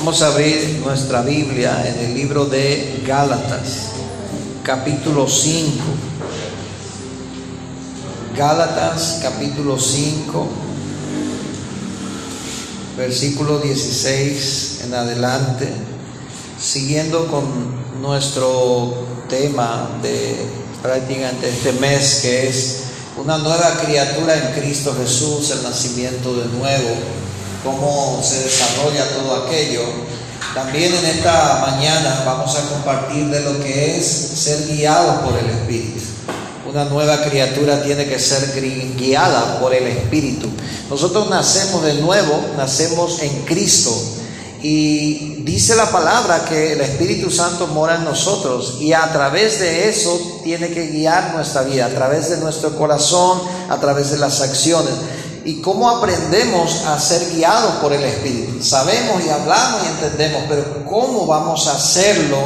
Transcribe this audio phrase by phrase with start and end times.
[0.00, 3.90] Vamos a abrir nuestra Biblia en el libro de Gálatas,
[4.62, 5.70] capítulo 5.
[8.34, 10.48] Gálatas, capítulo 5,
[12.96, 15.68] versículo 16 en adelante,
[16.58, 20.34] siguiendo con nuestro tema de
[20.80, 22.84] prácticamente este mes, que es
[23.18, 26.96] una nueva criatura en Cristo Jesús, el nacimiento de nuevo
[27.64, 29.82] cómo se desarrolla todo aquello.
[30.54, 35.48] También en esta mañana vamos a compartir de lo que es ser guiado por el
[35.48, 36.00] Espíritu.
[36.68, 38.52] Una nueva criatura tiene que ser
[38.96, 40.48] guiada por el Espíritu.
[40.88, 43.92] Nosotros nacemos de nuevo, nacemos en Cristo.
[44.62, 49.88] Y dice la palabra que el Espíritu Santo mora en nosotros y a través de
[49.88, 54.42] eso tiene que guiar nuestra vida, a través de nuestro corazón, a través de las
[54.42, 54.92] acciones
[55.44, 58.62] y cómo aprendemos a ser guiados por el Espíritu.
[58.62, 62.38] Sabemos y hablamos y entendemos, pero cómo vamos a hacerlo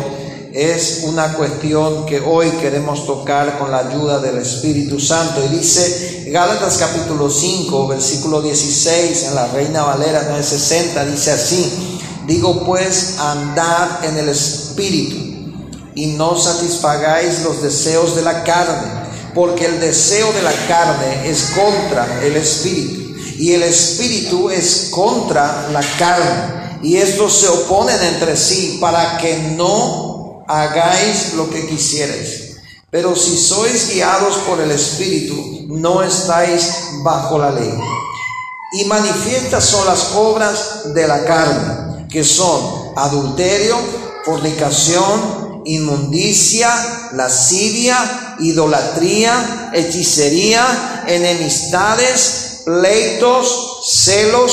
[0.55, 5.45] es una cuestión que hoy queremos tocar con la ayuda del Espíritu Santo.
[5.45, 11.98] Y dice Gálatas capítulo 5, versículo 16, en la Reina Valera 960, dice así,
[12.29, 15.53] digo pues, andad en el Espíritu
[15.97, 19.04] y no satisfagáis los deseos de la carne
[19.35, 23.05] porque el deseo de la carne es contra el espíritu
[23.39, 29.37] y el espíritu es contra la carne y estos se oponen entre sí para que
[29.57, 32.59] no hagáis lo que quisierais.
[32.91, 35.35] Pero si sois guiados por el espíritu,
[35.67, 36.69] no estáis
[37.03, 37.73] bajo la ley.
[38.75, 43.77] Y manifiestas son las obras de la carne, que son adulterio,
[44.25, 54.53] fornicación, inmundicia, lascivia, idolatría, hechicería, enemistades, pleitos, celos,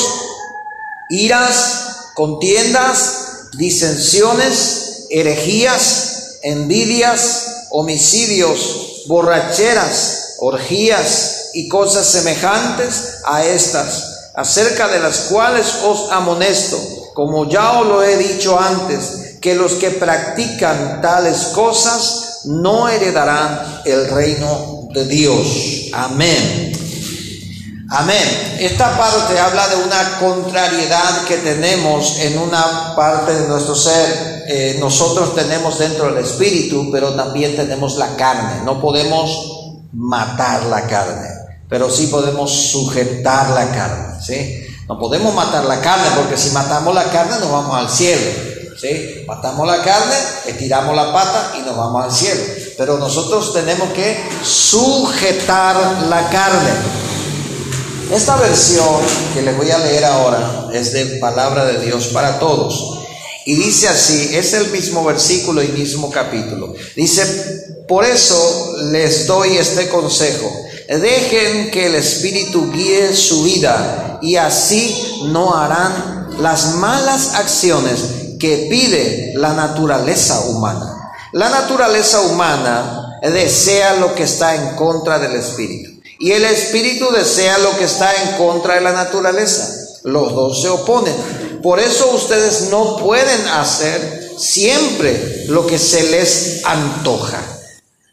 [1.09, 14.99] iras, contiendas, disensiones, herejías, envidias, homicidios, borracheras, orgías y cosas semejantes a estas, acerca de
[14.99, 16.80] las cuales os amonesto,
[17.14, 23.82] como ya os lo he dicho antes, que los que practican tales cosas no heredarán
[23.86, 25.90] el reino de Dios.
[25.94, 26.72] Amén.
[27.90, 28.58] Amén.
[28.60, 34.46] Esta parte habla de una contrariedad que tenemos en una parte de nuestro ser.
[34.48, 38.64] Eh, nosotros tenemos dentro el espíritu, pero también tenemos la carne.
[38.64, 41.28] No podemos matar la carne,
[41.68, 44.23] pero sí podemos sujetar la carne.
[44.23, 44.68] ¿sí?
[44.88, 48.51] No podemos matar la carne porque si matamos la carne nos vamos al cielo.
[49.27, 50.15] Matamos la carne,
[50.47, 52.42] estiramos la pata y nos vamos al cielo.
[52.77, 56.71] Pero nosotros tenemos que sujetar la carne.
[58.11, 58.95] Esta versión
[59.33, 62.97] que les voy a leer ahora es de palabra de Dios para todos.
[63.45, 66.73] Y dice así, es el mismo versículo y mismo capítulo.
[66.95, 70.52] Dice, por eso les doy este consejo.
[70.87, 78.68] Dejen que el Espíritu guíe su vida y así no harán las malas acciones que
[78.72, 81.12] pide la naturaleza humana.
[81.32, 87.60] La naturaleza humana desea lo que está en contra del espíritu y el espíritu desea
[87.60, 89.70] lo que está en contra de la naturaleza.
[90.04, 91.16] Los dos se oponen.
[91.62, 97.42] Por eso ustedes no pueden hacer siempre lo que se les antoja.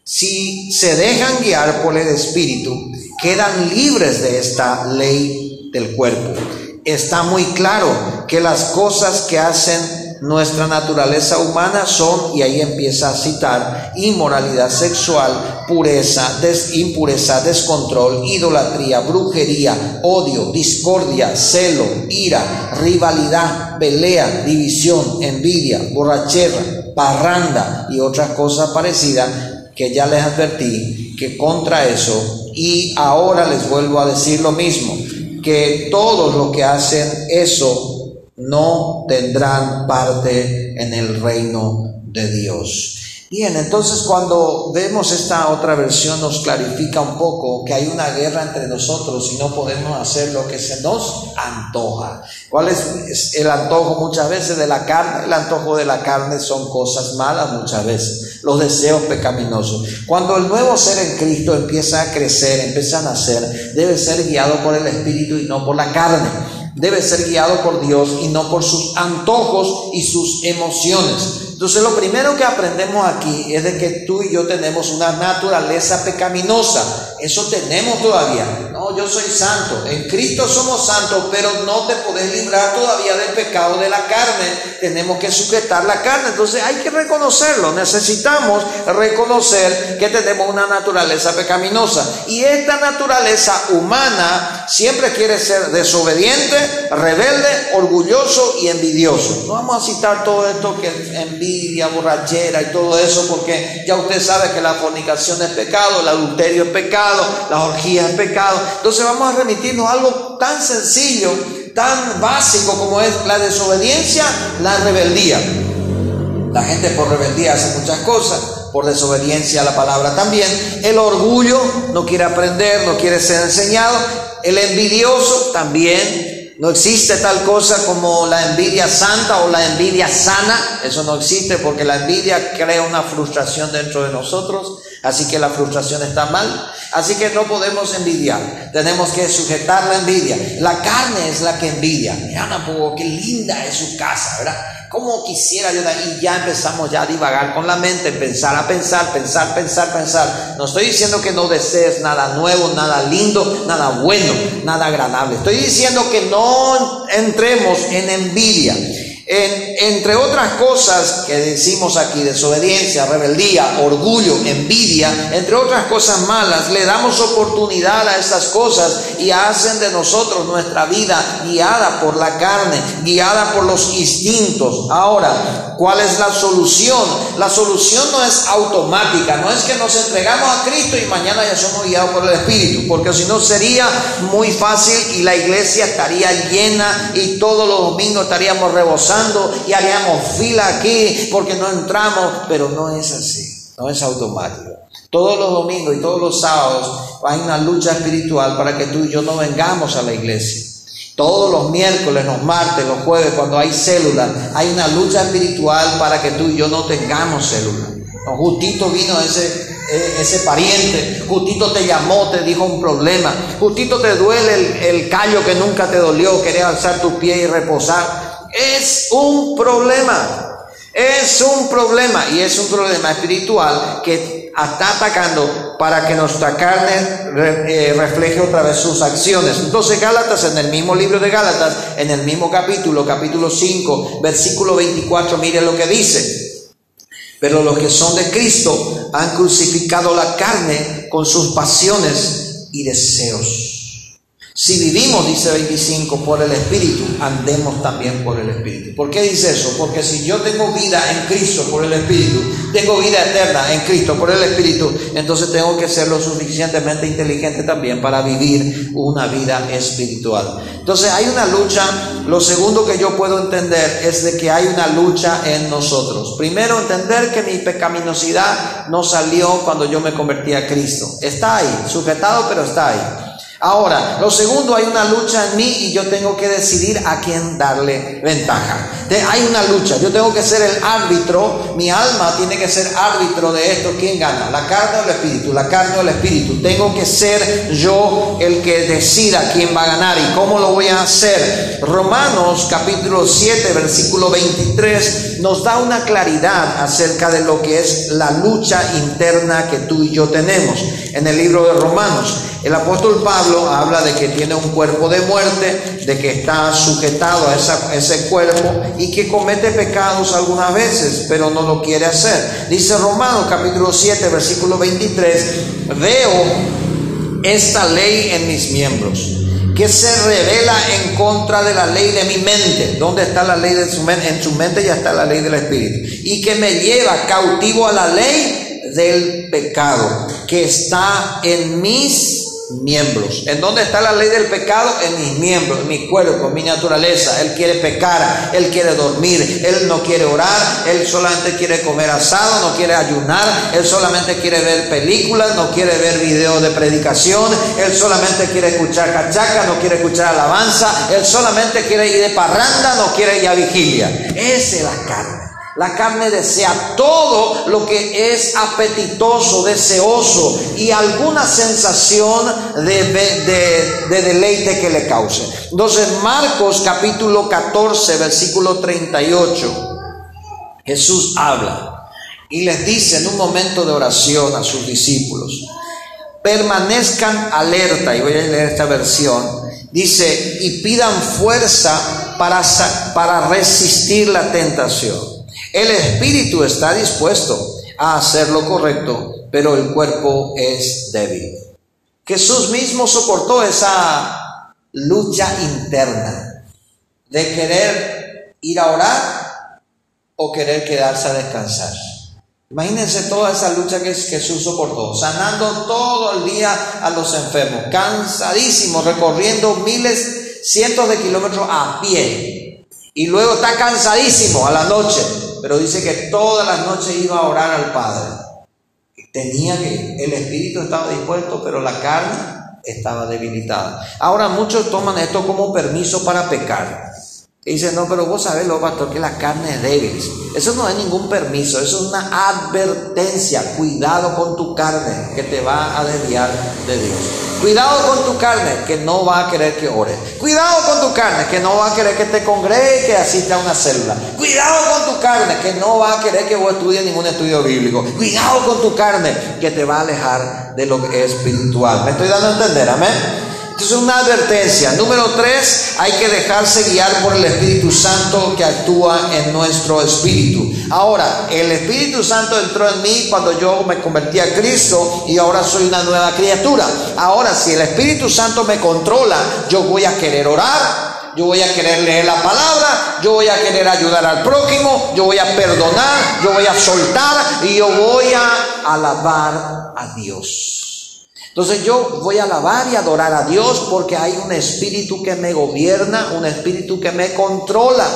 [0.03, 2.75] Si se dejan guiar por el espíritu,
[3.21, 6.39] quedan libres de esta ley del cuerpo.
[6.85, 13.09] Está muy claro que las cosas que hacen nuestra naturaleza humana son, y ahí empieza
[13.09, 23.77] a citar, inmoralidad sexual, pureza, des, impureza, descontrol, idolatría, brujería, odio, discordia, celo, ira, rivalidad,
[23.79, 29.29] pelea, división, envidia, borrachera, parranda y otras cosas parecidas
[29.75, 34.97] que ya les advertí que contra eso, y ahora les vuelvo a decir lo mismo,
[35.43, 37.98] que todos los que hacen eso
[38.39, 42.95] no tendrán parte en el reino de Dios.
[43.31, 48.41] Bien, entonces cuando vemos esta otra versión nos clarifica un poco que hay una guerra
[48.41, 52.23] entre nosotros y no podemos hacer lo que se nos antoja.
[52.49, 55.25] ¿Cuál es el antojo muchas veces de la carne?
[55.25, 59.83] El antojo de la carne son cosas malas muchas veces, los deseos pecaminosos.
[60.07, 64.63] Cuando el nuevo ser en Cristo empieza a crecer, empieza a nacer, debe ser guiado
[64.63, 66.27] por el Espíritu y no por la carne
[66.79, 71.49] debe ser guiado por Dios y no por sus antojos y sus emociones.
[71.51, 76.05] Entonces lo primero que aprendemos aquí es de que tú y yo tenemos una naturaleza
[76.05, 77.17] pecaminosa.
[77.19, 78.69] Eso tenemos todavía.
[78.71, 79.85] No, yo soy santo.
[79.87, 84.68] En Cristo somos santos, pero no te podés librar todavía del pecado de la carne
[84.79, 86.29] tenemos que sujetar la carne.
[86.29, 92.23] Entonces hay que reconocerlo, necesitamos reconocer que tenemos una naturaleza pecaminosa.
[92.27, 99.43] Y esta naturaleza humana siempre quiere ser desobediente, rebelde, orgulloso y envidioso.
[99.47, 100.87] No vamos a citar todo esto que
[101.19, 106.07] envidia, borrachera y todo eso, porque ya usted sabe que la fornicación es pecado, el
[106.07, 108.59] adulterio es pecado, la orgía es pecado.
[108.77, 111.31] Entonces vamos a remitirnos a algo tan sencillo,
[111.79, 114.25] tan básico como es la desobediencia,
[114.61, 115.39] la rebeldía.
[116.51, 118.41] La gente por rebeldía hace muchas cosas,
[118.73, 120.49] por desobediencia a la palabra también.
[120.83, 121.57] El orgullo
[121.93, 123.95] no quiere aprender, no quiere ser enseñado.
[124.43, 130.81] El envidioso también no existe tal cosa como la envidia santa o la envidia sana.
[130.83, 134.79] Eso no existe porque la envidia crea una frustración dentro de nosotros.
[135.01, 136.71] Así que la frustración está mal.
[136.91, 138.69] Así que no podemos envidiar.
[138.73, 140.37] Tenemos que sujetar la envidia.
[140.59, 142.15] La carne es la que envidia.
[142.15, 142.65] Mira,
[142.97, 144.57] qué linda es su casa, ¿verdad?
[144.89, 145.81] ¿Cómo quisiera yo?
[146.07, 150.55] Y ya empezamos ya a divagar con la mente, pensar a pensar, pensar, pensar, pensar.
[150.57, 155.35] No estoy diciendo que no desees nada nuevo, nada lindo, nada bueno, nada agradable.
[155.35, 158.75] Estoy diciendo que no entremos en envidia
[159.31, 166.83] entre otras cosas que decimos aquí, desobediencia, rebeldía, orgullo, envidia, entre otras cosas malas, le
[166.83, 172.81] damos oportunidad a estas cosas y hacen de nosotros nuestra vida guiada por la carne,
[173.03, 174.87] guiada por los instintos.
[174.89, 176.99] Ahora, ¿cuál es la solución?
[177.37, 181.55] La solución no es automática, no es que nos entregamos a Cristo y mañana ya
[181.55, 183.87] somos guiados por el Espíritu, porque si no sería
[184.31, 189.18] muy fácil y la iglesia estaría llena y todos los domingos estaríamos rebosando
[189.67, 194.71] y haríamos fila aquí porque no entramos, pero no es así, no es automático.
[195.09, 199.09] Todos los domingos y todos los sábados hay una lucha espiritual para que tú y
[199.09, 200.65] yo no vengamos a la iglesia.
[201.15, 206.21] Todos los miércoles, los martes, los jueves, cuando hay células, hay una lucha espiritual para
[206.21, 207.89] que tú y yo no tengamos células.
[208.37, 214.15] justito vino ese, e, ese pariente, justito te llamó, te dijo un problema, justito te
[214.15, 218.28] duele el, callo que nunca te dolió, querer alzar tu pie y reposar.
[218.51, 220.49] Es un problema.
[220.93, 226.91] Es un problema y es un problema espiritual que está atacando para que nuestra carne
[227.67, 229.57] eh, refleje otra vez sus acciones.
[229.59, 234.75] Entonces Gálatas, en el mismo libro de Gálatas, en el mismo capítulo, capítulo 5, versículo
[234.75, 236.49] 24, mire lo que dice.
[237.39, 243.68] Pero los que son de Cristo han crucificado la carne con sus pasiones y deseos.
[244.61, 248.93] Si vivimos, dice 25, por el Espíritu, andemos también por el Espíritu.
[248.93, 249.75] ¿Por qué dice eso?
[249.77, 252.41] Porque si yo tengo vida en Cristo por el Espíritu,
[252.73, 257.63] tengo vida eterna en Cristo por el Espíritu, entonces tengo que ser lo suficientemente inteligente
[257.63, 260.61] también para vivir una vida espiritual.
[260.77, 261.85] Entonces hay una lucha,
[262.27, 266.35] lo segundo que yo puedo entender es de que hay una lucha en nosotros.
[266.37, 271.17] Primero, entender que mi pecaminosidad no salió cuando yo me convertí a Cristo.
[271.21, 273.28] Está ahí, sujetado, pero está ahí.
[273.61, 277.57] Ahora, lo segundo, hay una lucha en mí y yo tengo que decidir a quién
[277.57, 278.89] darle ventaja.
[279.29, 283.51] hay una lucha, yo tengo que ser el árbitro, mi alma tiene que ser árbitro
[283.51, 284.49] de esto, ¿quién gana?
[284.49, 285.51] ¿La carne o el espíritu?
[285.51, 286.61] La carne o el espíritu.
[286.61, 290.87] Tengo que ser yo el que decida quién va a ganar y cómo lo voy
[290.87, 291.79] a hacer.
[291.81, 298.31] Romanos capítulo 7, versículo 23 nos da una claridad acerca de lo que es la
[298.31, 300.79] lucha interna que tú y yo tenemos.
[301.13, 305.21] En el libro de Romanos, el apóstol Pablo habla de que tiene un cuerpo de
[305.21, 311.49] muerte, de que está sujetado a, ese cuerpo y que comete pecados algunas veces, pero
[311.49, 312.67] no lo quiere hacer.
[312.69, 315.45] Dice Romanos capítulo 7, versículo 23,
[315.95, 316.43] veo
[317.43, 319.35] esta ley en mis miembros
[319.73, 322.97] que se revela en contra de la ley de mi mente.
[322.99, 324.27] ¿Dónde está la ley de su mente?
[324.27, 325.99] En su mente ya está la ley del Espíritu.
[326.25, 333.43] Y que me lleva cautivo a la ley del pecado que está en mis miembros.
[333.47, 334.89] ¿En dónde está la ley del pecado?
[335.03, 337.41] En mis miembros, en mi cuerpo, en mi naturaleza.
[337.41, 342.69] Él quiere pecar, él quiere dormir, él no quiere orar, él solamente quiere comer asado,
[342.69, 347.95] no quiere ayunar, él solamente quiere ver películas, no quiere ver videos de predicación, él
[347.95, 353.13] solamente quiere escuchar cachaca, no quiere escuchar alabanza, él solamente quiere ir de parranda, no
[353.13, 354.09] quiere ir a vigilia.
[354.35, 355.48] Esa es la carne.
[355.79, 362.53] La carne desea todo lo que es apetitoso, deseoso y alguna sensación
[362.85, 365.41] de, deleite que le cause.
[365.71, 369.99] Entonces, Marcos capítulo 14, versículo 38,
[370.83, 372.09] Jesús habla
[372.49, 375.65] y les dice en un momento de oración a sus discípulos,
[376.43, 379.61] permanezcan alerta, y voy a leer esta versión,
[379.93, 382.61] dice, y pidan fuerza para,
[383.13, 385.38] para resistir la tentación.
[385.73, 391.57] El espíritu está dispuesto a hacer lo correcto, pero el cuerpo es débil.
[392.25, 396.63] Jesús mismo soportó esa lucha interna
[397.29, 399.81] de querer ir a orar
[400.35, 401.93] o querer quedarse a descansar.
[402.71, 409.01] Imagínense toda esa lucha que Jesús soportó, sanando todo el día a los enfermos, cansadísimo,
[409.01, 412.87] recorriendo miles, cientos de kilómetros a pie.
[413.15, 415.19] Y luego está cansadísimo a la noche,
[415.61, 418.45] pero dice que todas las noches iba a orar al Padre.
[419.31, 424.05] Tenía que, el espíritu estaba dispuesto, pero la carne estaba debilitada.
[424.19, 427.08] Ahora muchos toman esto como permiso para pecar.
[427.69, 430.51] Y dicen, no, pero vos sabés, lo pastor, que la carne es débil.
[430.55, 433.75] Eso no es ningún permiso, eso es una advertencia.
[433.77, 436.49] Cuidado con tu carne que te va a desviar
[436.87, 437.15] de Dios.
[437.61, 440.17] Cuidado con tu carne que no va a querer que ores.
[440.39, 443.59] Cuidado con tu carne que no va a querer que te congregue que asista a
[443.59, 444.15] una célula.
[444.35, 448.03] Cuidado con tu carne que no va a querer que vos estudies ningún estudio bíblico.
[448.17, 452.03] Cuidado con tu carne que te va a alejar de lo espiritual.
[452.03, 452.89] ¿Me estoy dando a entender?
[452.89, 453.49] Amén.
[453.79, 454.91] Entonces una advertencia.
[454.97, 460.69] Número tres, hay que dejarse guiar por el Espíritu Santo que actúa en nuestro espíritu.
[460.89, 465.63] Ahora, el Espíritu Santo entró en mí cuando yo me convertí a Cristo y ahora
[465.63, 466.85] soy una nueva criatura.
[467.15, 469.37] Ahora, si el Espíritu Santo me controla,
[469.69, 473.61] yo voy a querer orar, yo voy a querer leer la palabra, yo voy a
[473.61, 478.25] querer ayudar al prójimo, yo voy a perdonar, yo voy a soltar y yo voy
[478.33, 480.88] a alabar a Dios.
[481.49, 485.51] Entonces yo voy a alabar y adorar a Dios porque hay un espíritu que me
[485.53, 488.07] gobierna, un espíritu que me controla.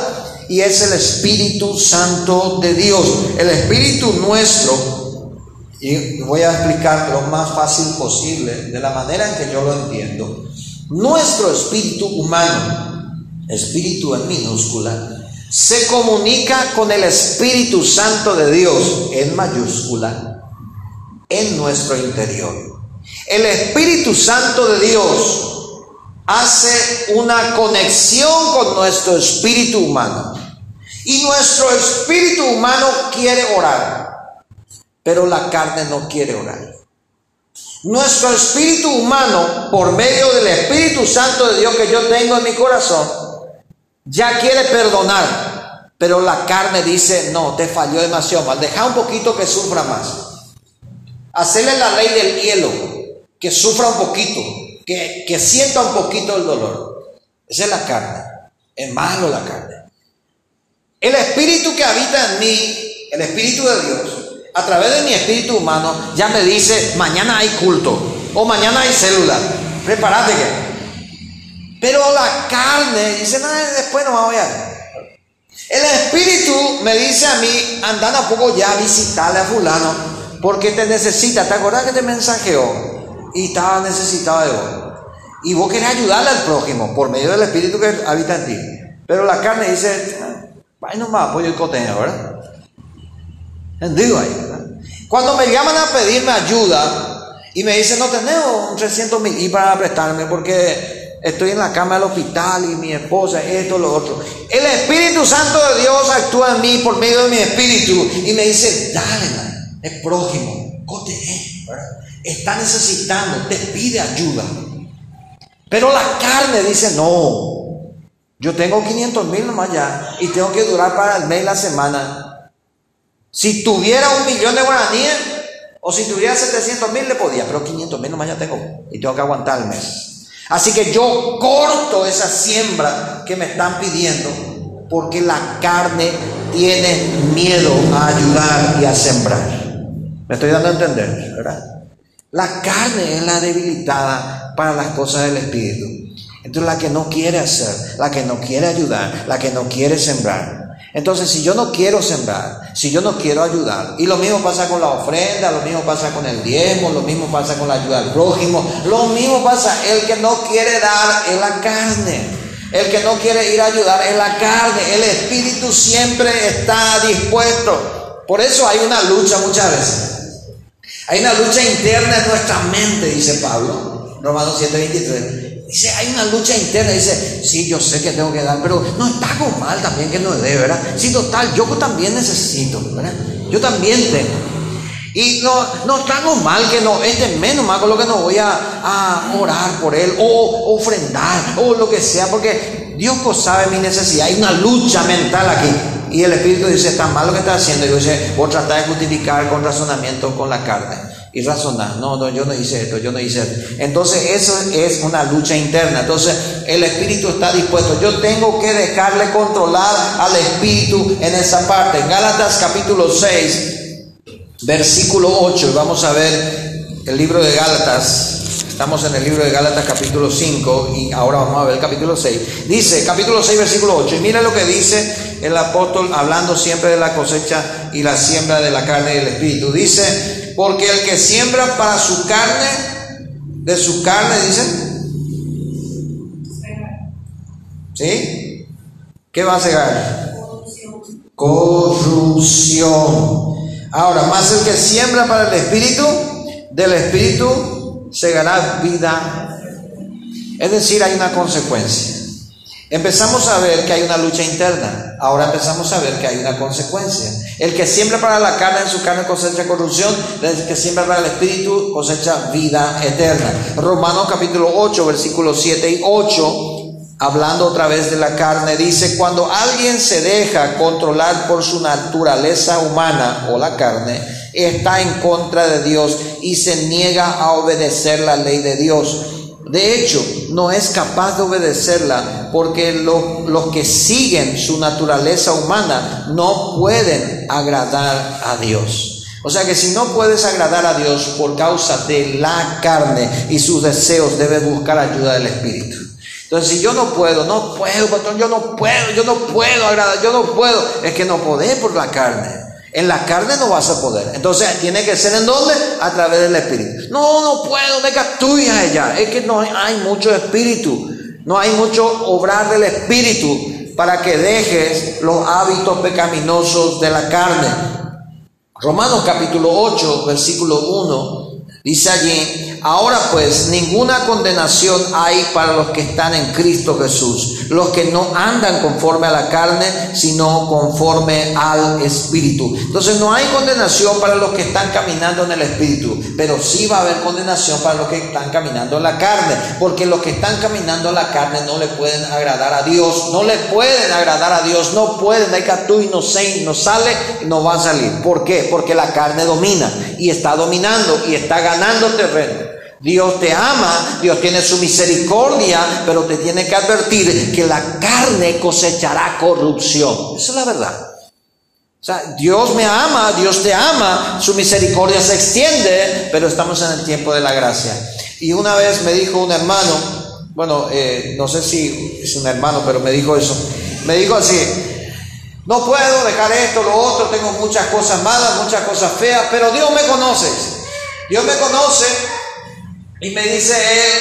[0.49, 3.07] Y es el Espíritu Santo de Dios.
[3.37, 5.33] El Espíritu nuestro,
[5.79, 9.73] y voy a explicar lo más fácil posible, de la manera en que yo lo
[9.73, 10.45] entiendo.
[10.89, 15.13] Nuestro espíritu humano, espíritu en minúscula,
[15.49, 20.41] se comunica con el Espíritu Santo de Dios en mayúscula
[21.29, 22.82] en nuestro interior.
[23.27, 25.53] El Espíritu Santo de Dios
[26.25, 30.33] hace una conexión con nuestro espíritu humano.
[31.05, 34.43] Y nuestro espíritu humano quiere orar,
[35.03, 36.73] pero la carne no quiere orar.
[37.83, 42.53] Nuestro espíritu humano, por medio del Espíritu Santo de Dios que yo tengo en mi
[42.53, 43.05] corazón,
[44.05, 49.35] ya quiere perdonar, pero la carne dice, no, te falló demasiado mal, deja un poquito
[49.35, 50.13] que sufra más.
[51.33, 52.71] Hacerle la ley del hielo,
[53.43, 54.41] que sufra un poquito,
[54.85, 57.17] que, que sienta un poquito el dolor.
[57.45, 58.23] Esa es la carne.
[58.73, 59.83] Es malo la carne.
[61.01, 63.99] El espíritu que habita en mí, el espíritu de Dios,
[64.53, 67.99] a través de mi espíritu humano, ya me dice, mañana hay culto
[68.33, 69.37] o mañana hay célula.
[69.83, 71.79] Prepárate que.
[71.81, 74.87] Pero la carne dice, no, después no voy a
[75.67, 79.93] El espíritu me dice a mí, andan a poco ya a visitarle a fulano,
[80.41, 81.45] porque te necesita.
[81.45, 82.92] ¿Te acuerdas que te mensajeó?
[83.33, 84.93] Y estaba necesitado de vos.
[85.43, 88.57] Y vos querés ayudarle al prójimo por medio del Espíritu que habita en ti.
[89.05, 90.17] Pero la carne dice,
[90.79, 92.39] vaya nomás, apoyo el coteño, ¿verdad?
[93.89, 94.65] Digo ahí, ¿verdad?
[95.09, 99.77] Cuando me llaman a pedirme ayuda y me dicen, no tenemos 300 mil y para
[99.77, 104.23] prestarme porque estoy en la cama del hospital y mi esposa, esto, lo otro.
[104.49, 108.43] El Espíritu Santo de Dios actúa en mí por medio de mi espíritu y me
[108.43, 109.25] dice, dale,
[109.81, 111.33] es prójimo, coteño,
[111.67, 112.02] ¿verdad?
[112.23, 114.43] Está necesitando, te pide ayuda.
[115.69, 117.53] Pero la carne dice, no,
[118.39, 122.51] yo tengo 500 mil nomás ya y tengo que durar para el mes, la semana.
[123.31, 125.17] Si tuviera un millón de guaraníes
[125.81, 129.15] o si tuviera 700 mil le podía, pero 500 mil nomás ya tengo y tengo
[129.15, 130.27] que aguantar el mes.
[130.49, 134.29] Así que yo corto esa siembra que me están pidiendo
[134.89, 136.11] porque la carne
[136.51, 136.95] tiene
[137.33, 139.41] miedo a ayudar y a sembrar.
[140.27, 141.72] Me estoy dando a entender, ¿verdad?
[142.33, 145.85] La carne es la debilitada para las cosas del Espíritu.
[146.43, 149.99] Entonces la que no quiere hacer, la que no quiere ayudar, la que no quiere
[149.99, 150.79] sembrar.
[150.95, 154.67] Entonces si yo no quiero sembrar, si yo no quiero ayudar, y lo mismo pasa
[154.67, 157.99] con la ofrenda, lo mismo pasa con el diezmo, lo mismo pasa con la ayuda
[157.99, 162.19] al prójimo, lo mismo pasa, el que no quiere dar es la carne.
[162.71, 164.95] El que no quiere ir a ayudar es la carne.
[164.95, 168.23] El espíritu siempre está dispuesto.
[168.27, 170.12] Por eso hay una lucha muchas veces.
[171.07, 175.67] Hay una lucha interna en nuestra mente, dice Pablo, Romanos 7:23.
[175.67, 179.07] Dice, hay una lucha interna, dice, sí, yo sé que tengo que dar, pero no
[179.07, 180.79] está con mal también que no dé, ¿verdad?
[180.97, 183.13] Sí, total, yo también necesito, ¿verdad?
[183.49, 184.53] Yo también tengo.
[185.15, 188.37] Y no, no está mal que no, este menos mal con lo que no voy
[188.37, 188.51] a,
[188.83, 193.79] a orar por él, o ofrendar, o lo que sea, porque Dios pues sabe mi
[193.79, 195.69] necesidad, hay una lucha mental aquí.
[196.11, 197.85] Y el Espíritu dice, está mal lo que está haciendo.
[197.85, 200.95] Y yo dice, vos tratás de justificar con razonamiento con la carne.
[201.35, 203.75] Y razonar, no, no, yo no hice esto, yo no hice esto.
[203.79, 206.01] Entonces eso es una lucha interna.
[206.01, 206.35] Entonces
[206.67, 207.99] el Espíritu está dispuesto.
[207.99, 211.97] Yo tengo que dejarle controlar al Espíritu en esa parte.
[211.97, 213.73] En Gálatas capítulo 6,
[214.61, 218.42] versículo 8, vamos a ver el libro de Gálatas.
[218.83, 222.17] Estamos en el libro de Gálatas capítulo 5 y ahora vamos a ver el capítulo
[222.17, 222.67] 6.
[222.67, 224.17] Dice, capítulo 6, versículo 8.
[224.17, 228.59] Y mira lo que dice el apóstol hablando siempre de la cosecha y la siembra
[228.59, 229.71] de la carne y del espíritu.
[229.71, 232.69] Dice, porque el que siembra para su carne,
[233.63, 234.63] de su carne, dice.
[237.93, 238.67] ¿Sí?
[239.31, 240.35] ¿Qué va a cegar?
[241.35, 242.91] Corrupción.
[243.93, 246.03] Ahora, más el que siembra para el espíritu,
[246.71, 247.72] del espíritu
[248.13, 249.59] segará vida.
[250.59, 252.23] Es decir, hay una consecuencia.
[252.89, 255.17] Empezamos a ver que hay una lucha interna.
[255.19, 257.31] Ahora empezamos a ver que hay una consecuencia.
[257.57, 260.13] El que siembra para la carne, en su carne cosecha corrupción.
[260.43, 263.51] El que siembra para el espíritu cosecha vida eterna.
[263.77, 266.82] Romanos capítulo 8, versículos 7 y 8,
[267.23, 272.79] hablando otra vez de la carne, dice, cuando alguien se deja controlar por su naturaleza
[272.79, 274.19] humana o la carne,
[274.51, 279.25] está en contra de Dios y se niega a obedecer la ley de Dios.
[279.65, 286.75] De hecho, no es capaz de obedecerla porque los que siguen su naturaleza humana no
[286.77, 289.23] pueden agradar a Dios.
[289.45, 293.59] O sea que si no puedes agradar a Dios por causa de la carne y
[293.59, 296.02] sus deseos, debes buscar ayuda del Espíritu.
[296.43, 300.21] Entonces, si yo no puedo, no puedo, patrón, yo no puedo, yo no puedo agradar,
[300.21, 302.49] yo no puedo, es que no podés por la carne.
[302.91, 304.31] En la carne no vas a poder.
[304.35, 305.73] Entonces tiene que ser en dónde?
[305.99, 307.09] A través del Espíritu.
[307.09, 309.19] No, no puedo, deja tuya ella.
[309.19, 311.09] Es que no hay mucho espíritu.
[311.45, 317.67] No hay mucho obrar del Espíritu para que dejes los hábitos pecaminosos de la carne.
[318.75, 326.01] Romanos capítulo 8, versículo 1, dice allí, Ahora pues, ninguna condenación hay para los que
[326.01, 332.01] están en Cristo Jesús, los que no andan conforme a la carne, sino conforme al
[332.01, 332.75] Espíritu.
[332.75, 336.97] Entonces no hay condenación para los que están caminando en el Espíritu, pero sí va
[336.97, 340.57] a haber condenación para los que están caminando en la carne, porque los que están
[340.59, 344.67] caminando en la carne no le pueden agradar a Dios, no le pueden agradar a
[344.67, 347.11] Dios, no pueden, hay que tú y no, se, no sale
[347.45, 348.21] no va a salir.
[348.21, 348.67] ¿Por qué?
[348.69, 352.62] Porque la carne domina y está dominando y está ganando terreno.
[353.03, 358.59] Dios te ama, Dios tiene su misericordia, pero te tiene que advertir que la carne
[358.59, 360.37] cosechará corrupción.
[360.37, 361.11] Esa es la verdad.
[361.99, 366.91] O sea, Dios me ama, Dios te ama, su misericordia se extiende, pero estamos en
[366.93, 367.93] el tiempo de la gracia.
[368.39, 372.83] Y una vez me dijo un hermano, bueno, eh, no sé si es un hermano,
[372.85, 373.53] pero me dijo eso,
[374.05, 374.57] me dijo así,
[375.65, 379.91] no puedo dejar esto, lo otro, tengo muchas cosas malas, muchas cosas feas, pero Dios
[379.91, 380.47] me conoce.
[381.29, 382.05] Dios me conoce
[383.23, 384.19] y me dice él,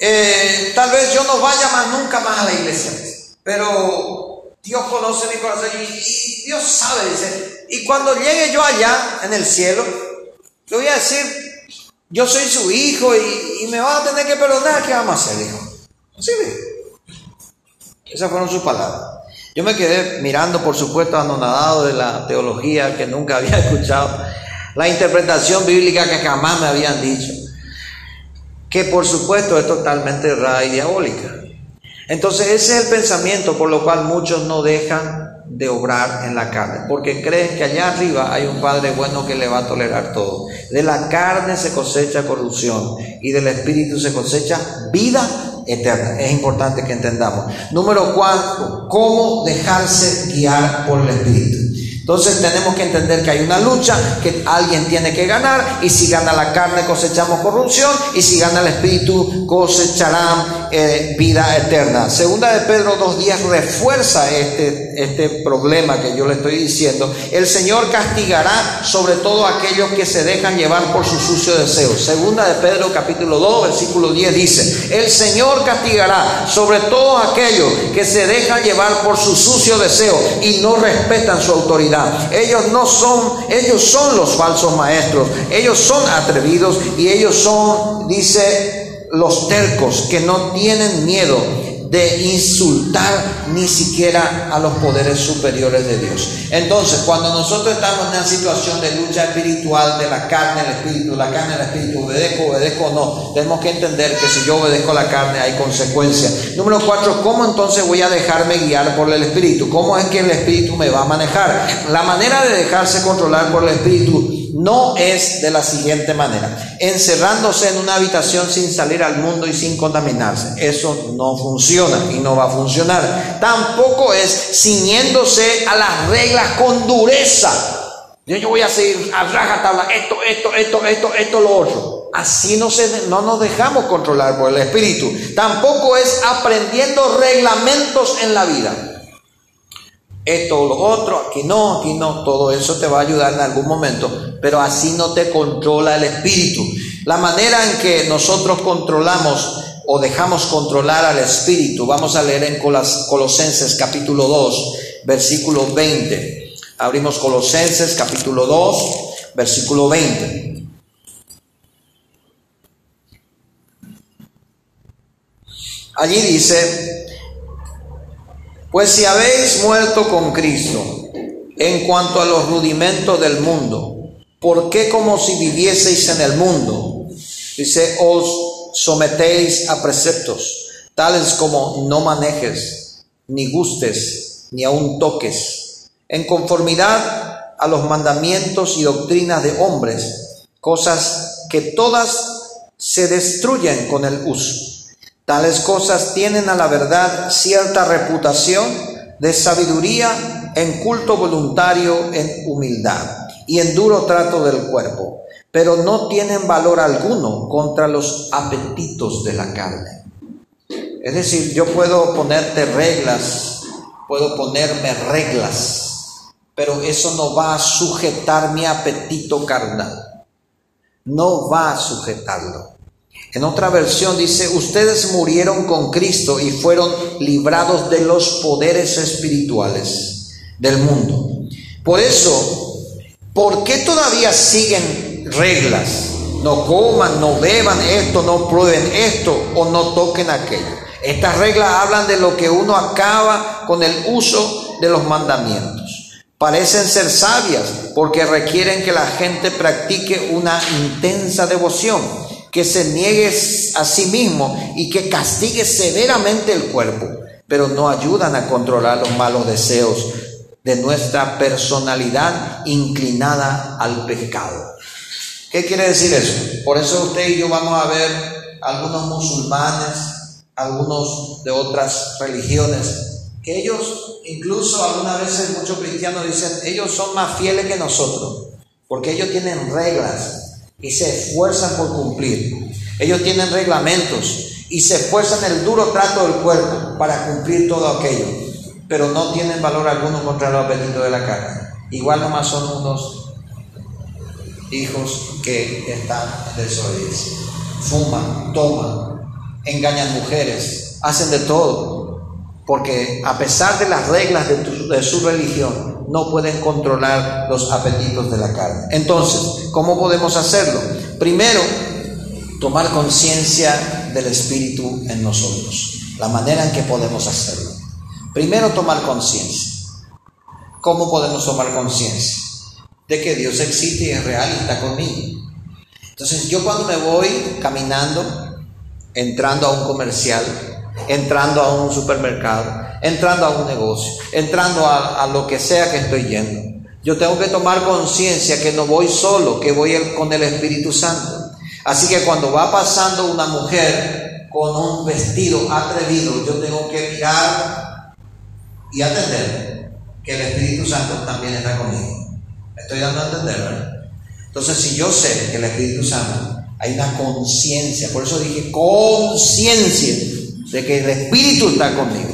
[0.00, 2.92] eh, tal vez yo no vaya más nunca más a la iglesia,
[3.42, 9.32] pero Dios conoce mi corazón y, Dios sabe, dice, y cuando llegue yo allá en
[9.32, 9.82] el cielo,
[10.68, 11.24] le voy a decir,
[12.10, 15.46] yo soy su hijo y, me va a tener que perdonar, ¿qué vamos a hacer,
[15.46, 15.58] hijo?
[16.18, 16.32] ¿Sí
[18.04, 19.22] Esas fueron sus palabras.
[19.54, 24.22] Yo me quedé mirando, por supuesto, anonadado de la teología que nunca había escuchado,
[24.74, 27.39] la interpretación bíblica que jamás me habían dicho
[28.70, 31.34] que por supuesto es totalmente errada y diabólica.
[32.08, 36.48] Entonces ese es el pensamiento por lo cual muchos no dejan de obrar en la
[36.50, 40.12] carne, porque creen que allá arriba hay un Padre bueno que le va a tolerar
[40.12, 40.46] todo.
[40.70, 44.58] De la carne se cosecha corrupción y del Espíritu se cosecha
[44.92, 45.20] vida
[45.66, 46.20] eterna.
[46.20, 47.52] Es importante que entendamos.
[47.72, 51.69] Número cuatro, cómo dejarse guiar por el Espíritu.
[52.00, 56.10] Entonces tenemos que entender que hay una lucha, que alguien tiene que ganar, y si
[56.10, 62.08] gana la carne cosechamos corrupción, y si gana el espíritu cosecharán eh, vida eterna.
[62.08, 67.14] Segunda de Pedro dos días refuerza este, este problema que yo le estoy diciendo.
[67.30, 72.00] El Señor castigará sobre todo aquellos que se dejan llevar por sus sucios deseos.
[72.00, 78.04] Segunda de Pedro capítulo 2 versículo 10 dice, el Señor castigará sobre todo aquellos que
[78.04, 81.89] se dejan llevar por sus sucios deseos y no respetan su autoridad.
[82.32, 85.28] Ellos no son, ellos son los falsos maestros.
[85.50, 91.38] Ellos son atrevidos y ellos son, dice, los tercos que no tienen miedo
[91.90, 96.28] de insultar ni siquiera a los poderes superiores de Dios.
[96.52, 101.16] Entonces, cuando nosotros estamos en una situación de lucha espiritual de la carne al espíritu,
[101.16, 104.94] la carne al espíritu, obedezco, obedezco o no, tenemos que entender que si yo obedezco
[104.94, 106.54] la carne hay consecuencias.
[106.56, 109.68] Número cuatro, ¿cómo entonces voy a dejarme guiar por el espíritu?
[109.68, 111.86] ¿Cómo es que el espíritu me va a manejar?
[111.90, 117.70] La manera de dejarse controlar por el espíritu no es de la siguiente manera, encerrándose
[117.70, 120.54] en una habitación sin salir al mundo y sin contaminarse.
[120.58, 123.38] Eso no funciona y no va a funcionar.
[123.40, 127.50] Tampoco es ciñéndose a las reglas con dureza.
[128.26, 132.10] Yo, voy a seguir a rajatabla esto, esto, esto, esto, esto, lo otro.
[132.12, 135.10] Así no, se, no nos dejamos controlar por el Espíritu.
[135.34, 138.89] Tampoco es aprendiendo reglamentos en la vida
[140.24, 143.40] esto o lo otro, aquí no, aquí no, todo eso te va a ayudar en
[143.40, 146.62] algún momento, pero así no te controla el espíritu.
[147.06, 149.56] La manera en que nosotros controlamos
[149.86, 154.72] o dejamos controlar al espíritu, vamos a leer en Colosenses capítulo 2,
[155.04, 156.54] versículo 20.
[156.78, 160.50] Abrimos Colosenses capítulo 2, versículo 20.
[165.96, 167.06] Allí dice,
[168.70, 170.80] pues si habéis muerto con Cristo
[171.56, 177.06] en cuanto a los rudimentos del mundo, ¿por qué como si vivieseis en el mundo?
[177.56, 186.24] Dice, os sometéis a preceptos, tales como no manejes, ni gustes, ni aun toques, en
[186.24, 192.24] conformidad a los mandamientos y doctrinas de hombres, cosas que todas
[192.78, 194.69] se destruyen con el uso
[195.30, 198.66] Tales cosas tienen a la verdad cierta reputación
[199.20, 206.08] de sabiduría en culto voluntario, en humildad y en duro trato del cuerpo, pero no
[206.08, 210.02] tienen valor alguno contra los apetitos de la carne.
[211.00, 213.60] Es decir, yo puedo ponerte reglas,
[214.08, 220.24] puedo ponerme reglas, pero eso no va a sujetar mi apetito carnal.
[221.04, 222.79] No va a sujetarlo.
[223.32, 230.40] En otra versión dice, ustedes murieron con Cristo y fueron librados de los poderes espirituales
[230.58, 231.28] del mundo.
[231.84, 232.86] Por eso,
[233.32, 236.06] ¿por qué todavía siguen reglas?
[236.42, 240.80] No coman, no beban esto, no prueben esto o no toquen aquello.
[241.04, 246.24] Estas reglas hablan de lo que uno acaba con el uso de los mandamientos.
[246.36, 252.00] Parecen ser sabias porque requieren que la gente practique una intensa devoción
[252.50, 257.06] que se niegue a sí mismo y que castigue severamente el cuerpo,
[257.46, 260.06] pero no ayudan a controlar los malos deseos
[260.62, 264.74] de nuestra personalidad inclinada al pecado.
[265.50, 266.32] ¿Qué quiere decir eso?
[266.64, 268.10] Por eso usted y yo vamos a ver
[268.62, 276.90] algunos musulmanes, algunos de otras religiones, que ellos, incluso algunas veces muchos cristianos dicen, ellos
[276.90, 278.48] son más fieles que nosotros,
[278.86, 280.49] porque ellos tienen reglas,
[280.82, 282.70] y se esfuerzan por cumplir.
[282.98, 288.26] Ellos tienen reglamentos y se esfuerzan el duro trato del cuerpo para cumplir todo aquello,
[288.88, 291.60] pero no tienen valor alguno contra los apetitos de la carne.
[291.90, 293.32] Igual nomás son unos
[294.70, 297.40] hijos que están en.
[297.80, 299.22] Fuman, toman,
[299.64, 306.28] engañan mujeres, hacen de todo, porque a pesar de las reglas de su religión, no
[306.28, 308.86] pueden controlar los apetitos de la carne.
[308.90, 310.80] Entonces, ¿cómo podemos hacerlo?
[311.20, 311.60] Primero,
[312.60, 317.70] tomar conciencia del Espíritu en nosotros, la manera en que podemos hacerlo.
[318.34, 319.88] Primero, tomar conciencia.
[320.80, 322.42] ¿Cómo podemos tomar conciencia?
[323.06, 325.40] De que Dios existe y es real y está conmigo.
[326.10, 327.28] Entonces, yo cuando me voy
[327.62, 328.56] caminando,
[329.14, 330.44] entrando a un comercial,
[331.06, 336.24] entrando a un supermercado, entrando a un negocio, entrando a, lo que sea que estoy
[336.24, 336.88] yendo.
[337.02, 341.52] Yo tengo que tomar conciencia que no voy solo, que voy con el Espíritu Santo.
[341.84, 348.12] Así que cuando va pasando una mujer con un vestido atrevido, yo tengo que mirar
[348.92, 352.38] y atender que el Espíritu Santo también está conmigo.
[352.74, 353.90] ¿Me estoy dando a entender, verdad?
[354.46, 360.14] Entonces, si yo sé que el Espíritu Santo hay una conciencia, por eso dije conciencia
[360.72, 362.29] de que el Espíritu está conmigo.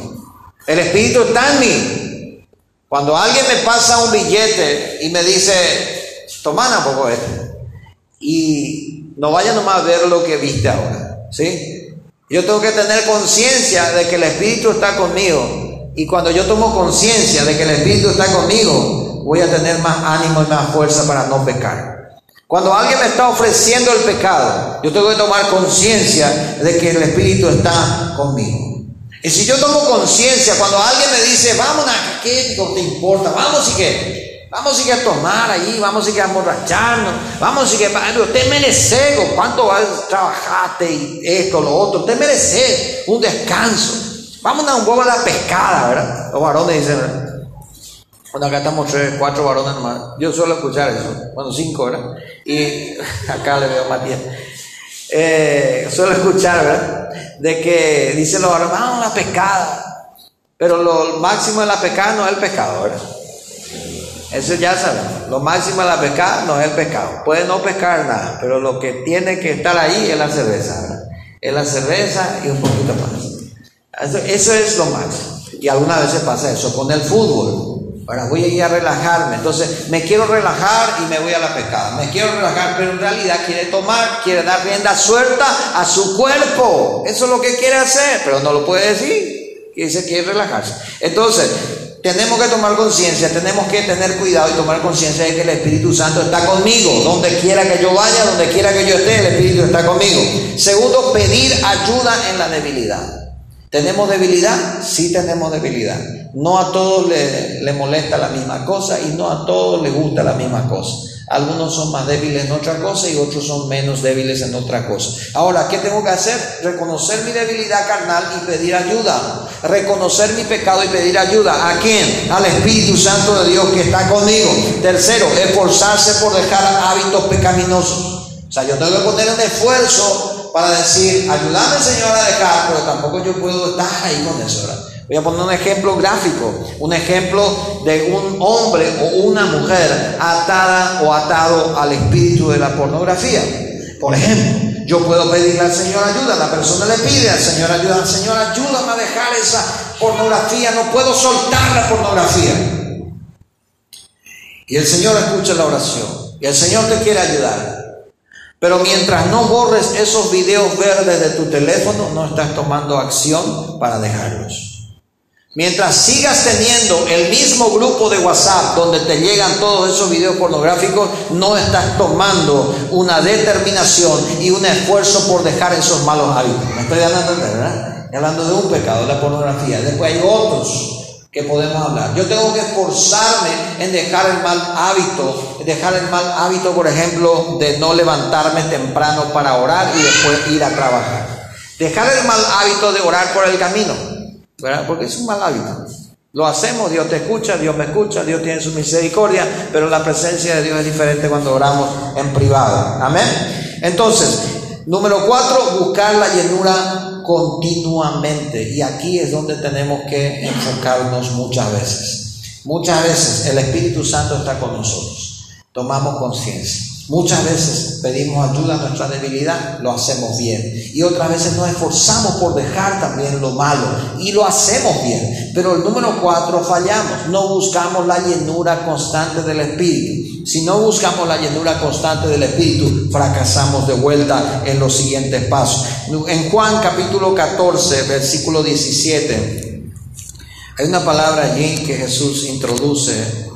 [0.66, 2.46] El Espíritu está en mí.
[2.88, 5.52] Cuando alguien me pasa un billete y me dice,
[6.42, 7.59] toma un poco esto,
[8.20, 11.88] y no vaya nomás a ver lo que viste ahora, ¿sí?
[12.29, 15.92] Yo tengo que tener conciencia de que el Espíritu está conmigo.
[15.94, 19.98] Y cuando yo tomo conciencia de que el Espíritu está conmigo, voy a tener más
[20.02, 21.96] ánimo y más fuerza para no pecar.
[22.46, 27.02] Cuando alguien me está ofreciendo el pecado, yo tengo que tomar conciencia de que el
[27.02, 28.76] Espíritu está conmigo.
[29.27, 33.33] Y si yo tomo conciencia, cuando alguien me dice, vamos a ¿qué te importa?
[33.33, 34.47] Vamos y qué.
[34.53, 38.49] Vamos y que a tomar ahí, vamos y que a emborracharnos, vamos y que usted
[38.49, 39.69] merece, ¿cuánto
[40.09, 42.01] trabajaste y esto, lo otro?
[42.03, 43.95] Usted merece un descanso.
[44.43, 46.31] Vamos a un poco a la pescada, ¿verdad?
[46.33, 47.27] Los varones dicen, ¿verdad?
[48.31, 50.03] Bueno, acá estamos tres, cuatro varones nomás.
[50.21, 51.33] Yo suelo escuchar eso.
[51.35, 52.15] Bueno, cinco, ¿verdad?
[52.45, 52.97] Y
[53.29, 54.21] acá le veo a Matías.
[55.11, 57.11] Eh, suelo escuchar.
[57.38, 59.87] De que dicen los varones, vamos a la pescada.
[60.59, 63.03] Pero lo máximo de la pescada no es el ¿verdad?
[64.33, 65.29] Eso ya sabemos.
[65.29, 67.25] Lo máximo de la pescada no es el pescado.
[67.25, 71.05] Puede no pescar nada, pero lo que tiene que estar ahí es la cerveza.
[71.40, 74.09] Es la cerveza y un poquito más.
[74.09, 75.40] Eso, eso es lo máximo.
[75.61, 77.76] Y algunas veces pasa eso con el fútbol.
[78.09, 79.37] Ahora voy a ir a relajarme.
[79.37, 81.97] Entonces me quiero relajar y me voy a la pecada.
[81.97, 87.03] Me quiero relajar, pero en realidad quiere tomar, quiere dar rienda suelta a su cuerpo.
[87.07, 89.73] Eso es lo que quiere hacer, pero no lo puede decir.
[89.75, 90.75] Y dice quiere relajarse.
[91.01, 91.51] Entonces,
[92.03, 95.92] tenemos que tomar conciencia, tenemos que tener cuidado y tomar conciencia de que el Espíritu
[95.92, 97.03] Santo está conmigo.
[97.03, 100.23] Donde quiera que yo vaya, donde quiera que yo esté, el Espíritu está conmigo.
[100.57, 103.26] Segundo, pedir ayuda en la debilidad.
[103.77, 104.83] ¿Tenemos debilidad?
[104.83, 106.01] Sí tenemos debilidad.
[106.33, 110.33] No a todos le, molesta la misma cosa y no a todos les gusta la
[110.33, 110.95] misma cosa.
[111.29, 115.11] Algunos son más débiles en otra cosa y otros son menos débiles en otra cosa.
[115.35, 116.41] Ahora, ¿qué tengo que hacer?
[116.62, 119.47] Reconocer mi debilidad carnal y pedir ayuda.
[119.65, 121.69] Reconocer mi pecado y pedir ayuda.
[121.69, 122.33] ¿A quién?
[122.33, 124.49] Al Espíritu Santo de Dios que está conmigo.
[124.81, 128.41] Tercero, esforzarse por dejar hábitos pecaminosos.
[128.49, 132.81] O sea, yo tengo que poner un esfuerzo para decir, ayúdame Señor a dejar, pero
[132.81, 134.66] tampoco yo puedo estar ahí con eso.
[135.07, 141.03] Voy a poner un ejemplo gráfico, un ejemplo de un hombre o una mujer atada
[141.03, 143.42] o atado al espíritu de la pornografía.
[144.01, 148.07] Por ejemplo, yo puedo pedirle al Señor ayuda, la persona le pide al Señor ayuda,
[148.07, 149.62] Señor ayúdame a dejar esa
[150.01, 152.55] pornografía, no puedo soltar la pornografía.
[154.69, 156.07] Y el Señor escucha la oración
[156.40, 157.76] y el Señor te quiere ayudar.
[158.59, 163.99] Pero mientras no borres esos videos verdes de tu teléfono, no estás tomando acción para
[163.99, 164.73] dejarlos.
[165.55, 171.09] Mientras sigas teniendo el mismo grupo de WhatsApp donde te llegan todos esos videos pornográficos,
[171.31, 176.64] no estás tomando una determinación y un esfuerzo por dejar esos malos hábitos.
[176.75, 178.09] Me estoy entender, ¿verdad?
[178.14, 179.81] Hablando de un pecado, la pornografía.
[179.81, 181.06] Después hay otros
[181.37, 182.14] que podemos hablar.
[182.14, 187.59] Yo tengo que esforzarme en dejar el mal hábito, dejar el mal hábito, por ejemplo,
[187.61, 191.51] de no levantarme temprano para orar y después ir a trabajar.
[191.79, 193.92] Dejar el mal hábito de orar por el camino,
[194.62, 194.87] ¿verdad?
[194.87, 195.85] Porque es un mal hábito.
[196.33, 200.57] Lo hacemos, Dios te escucha, Dios me escucha, Dios tiene su misericordia, pero la presencia
[200.57, 203.05] de Dios es diferente cuando oramos en privado.
[203.05, 203.79] Amén.
[203.83, 204.40] Entonces,
[204.87, 208.71] número cuatro, buscar la llenura continuamente.
[208.75, 212.62] Y aquí es donde tenemos que enfocarnos muchas veces.
[212.65, 215.47] Muchas veces el Espíritu Santo está con nosotros.
[215.73, 216.87] Tomamos conciencia.
[217.09, 220.73] Muchas veces pedimos ayuda a nuestra debilidad, lo hacemos bien.
[220.93, 223.87] Y otras veces nos esforzamos por dejar también lo malo
[224.19, 225.46] y lo hacemos bien.
[225.57, 227.29] Pero el número cuatro, fallamos.
[227.31, 230.47] No buscamos la llenura constante del Espíritu.
[230.47, 235.87] Si no buscamos la llenura constante del Espíritu, fracasamos de vuelta en los siguientes pasos.
[236.29, 239.92] En Juan capítulo 14, versículo 17,
[240.79, 243.47] hay una palabra allí que Jesús introduce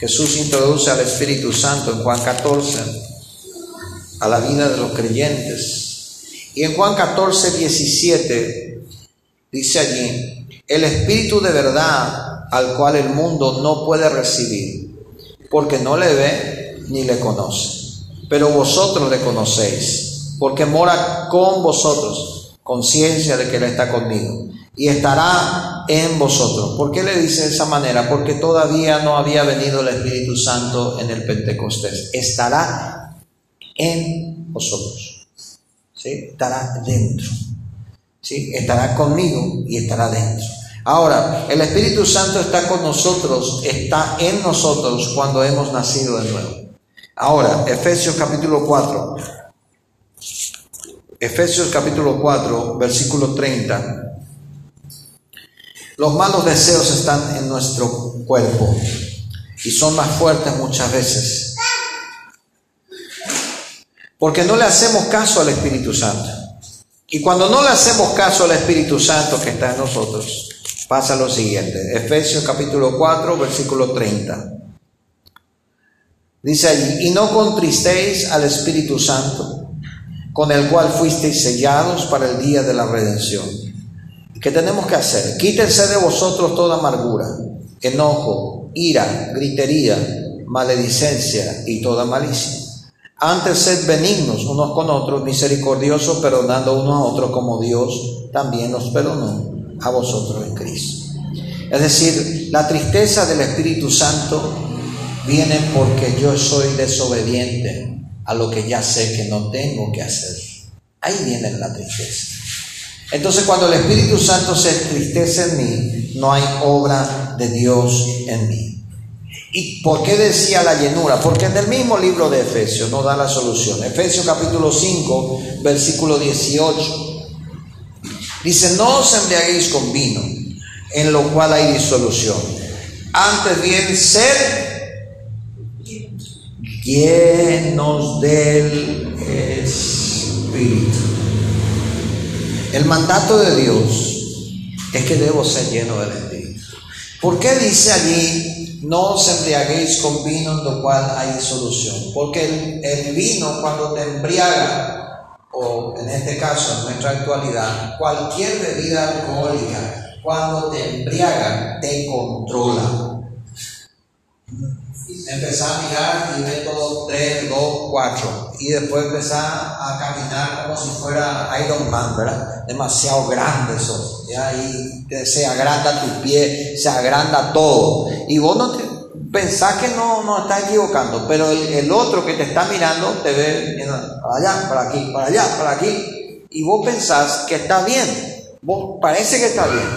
[0.00, 2.78] Jesús introduce al Espíritu Santo en Juan 14
[4.20, 6.50] a la vida de los creyentes.
[6.54, 8.80] Y en Juan 14, 17
[9.52, 10.39] dice allí,
[10.70, 14.96] el Espíritu de verdad al cual el mundo no puede recibir,
[15.50, 18.04] porque no le ve ni le conoce.
[18.28, 24.86] Pero vosotros le conocéis, porque mora con vosotros, conciencia de que Él está conmigo y
[24.86, 26.76] estará en vosotros.
[26.76, 28.08] ¿Por qué le dice de esa manera?
[28.08, 32.10] Porque todavía no había venido el Espíritu Santo en el Pentecostés.
[32.12, 33.16] Estará
[33.74, 35.26] en vosotros.
[35.96, 36.28] ¿Sí?
[36.30, 37.28] Estará dentro.
[38.20, 38.52] ¿Sí?
[38.54, 40.59] Estará conmigo y estará dentro.
[40.90, 46.50] Ahora, el Espíritu Santo está con nosotros, está en nosotros cuando hemos nacido de nuevo.
[47.14, 49.14] Ahora, Efesios capítulo 4.
[51.20, 54.14] Efesios capítulo 4, versículo 30.
[55.96, 57.88] Los malos deseos están en nuestro
[58.26, 58.76] cuerpo
[59.64, 61.54] y son más fuertes muchas veces.
[64.18, 66.28] Porque no le hacemos caso al Espíritu Santo.
[67.06, 70.49] Y cuando no le hacemos caso al Espíritu Santo que está en nosotros,
[70.90, 71.96] pasa lo siguiente.
[71.96, 74.54] Efesios capítulo 4, versículo 30.
[76.42, 79.70] Dice allí, y no contristéis al Espíritu Santo,
[80.32, 83.44] con el cual fuisteis sellados para el día de la redención.
[84.42, 85.38] ¿Qué tenemos que hacer?
[85.38, 87.28] Quítense de vosotros toda amargura,
[87.80, 89.96] enojo, ira, gritería,
[90.46, 92.50] maledicencia y toda malicia.
[93.16, 98.90] Antes sed benignos unos con otros, misericordiosos, perdonando unos a otros como Dios también nos
[98.90, 99.49] perdonó
[99.82, 101.12] a vosotros en Cristo.
[101.70, 104.52] Es decir, la tristeza del Espíritu Santo
[105.26, 110.36] viene porque yo soy desobediente a lo que ya sé que no tengo que hacer.
[111.00, 112.26] Ahí viene la tristeza.
[113.12, 118.48] Entonces cuando el Espíritu Santo se entristece en mí, no hay obra de Dios en
[118.48, 118.84] mí.
[119.52, 121.20] ¿Y por qué decía la llenura?
[121.20, 123.82] Porque en el mismo libro de Efesios no da la solución.
[123.82, 127.09] Efesios capítulo 5, versículo 18.
[128.42, 130.22] Dice, no os embriaguéis con vino,
[130.92, 132.38] en lo cual hay disolución.
[133.12, 134.80] Antes bien, ser
[136.82, 139.18] llenos del
[139.62, 140.98] Espíritu.
[142.72, 144.20] El mandato de Dios
[144.94, 146.60] es que debo ser lleno del Espíritu.
[147.20, 151.96] ¿Por qué dice allí, no os embriaguéis con vino en lo cual hay disolución?
[152.14, 154.99] Porque el vino cuando te embriaga
[155.52, 163.20] o en este caso, en nuestra actualidad, cualquier bebida alcohólica, cuando te embriaga, te controla.
[165.26, 167.58] Empezar a mirar y ver todo 3, 2,
[167.90, 168.52] 4.
[168.58, 172.66] Y después empezar a caminar como si fuera Iron Man, ¿verdad?
[172.66, 174.24] Demasiado grande eso.
[174.28, 174.52] ¿ya?
[174.52, 178.08] Y se agranda tu pie, se agranda todo.
[178.28, 178.84] Y vos no te,
[179.30, 183.84] pensás que no, no estás equivocando, pero el, otro que te está mirando te ve
[184.22, 188.36] para allá, para aquí, para allá, para aquí, y vos pensás que está bien.
[188.62, 189.88] Vos parece que está bien,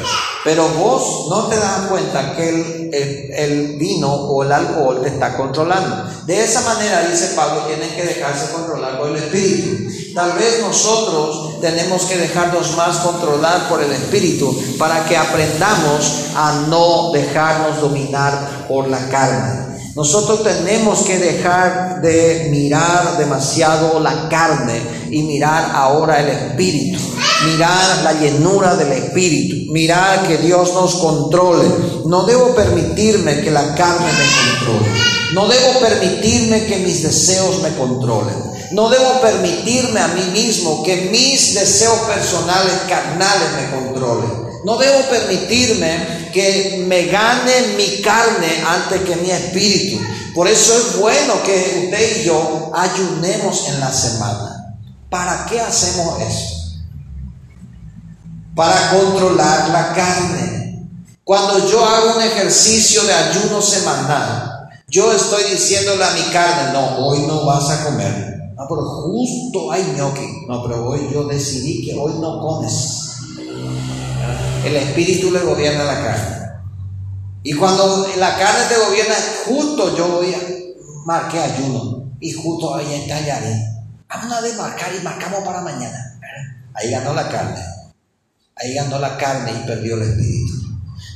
[0.46, 5.36] pero vos no te das cuenta que el, el, vino o el alcohol te está
[5.36, 6.10] controlando.
[6.26, 9.92] De esa manera, dice Pablo, tienen que dejarse controlar por el Espíritu.
[10.14, 16.66] Tal vez nosotros tenemos que dejarnos más controlar por el Espíritu para que aprendamos a
[16.68, 19.74] no dejarnos dominar por la carne.
[19.96, 27.00] Nosotros tenemos que dejar de mirar demasiado la carne y mirar ahora el Espíritu.
[27.46, 29.72] Mirar la llenura del Espíritu.
[29.72, 31.66] Mirar que Dios nos controle.
[32.06, 34.92] No debo permitirme que la carne me controle.
[35.34, 38.53] No debo permitirme que mis deseos me controlen.
[38.74, 44.32] No debo permitirme a mí mismo que mis deseos personales carnales me controlen.
[44.66, 50.04] No debo permitirme que me gane mi carne antes que mi espíritu.
[50.34, 54.76] Por eso es bueno que usted y yo ayunemos en la semana.
[55.08, 56.82] ¿Para qué hacemos eso?
[58.56, 60.90] Para controlar la carne.
[61.24, 67.06] Cuando yo hago un ejercicio de ayuno semanal, yo estoy diciéndole a mi carne, no,
[67.06, 68.33] hoy no vas a comer.
[68.56, 70.46] No, pero justo hay ñoqui.
[70.48, 73.04] No, pero hoy yo decidí que hoy no comes
[74.66, 76.38] el espíritu le gobierna la carne.
[77.44, 80.40] Y cuando la carne te gobierna, justo yo voy a
[81.06, 82.12] marqué ayuno.
[82.20, 83.62] Y justo ahí está Yare.
[84.08, 86.20] Vamos a desmarcar y marcamos para mañana.
[86.74, 87.60] Ahí ganó la carne.
[88.56, 90.54] Ahí ganó la carne y perdió el espíritu.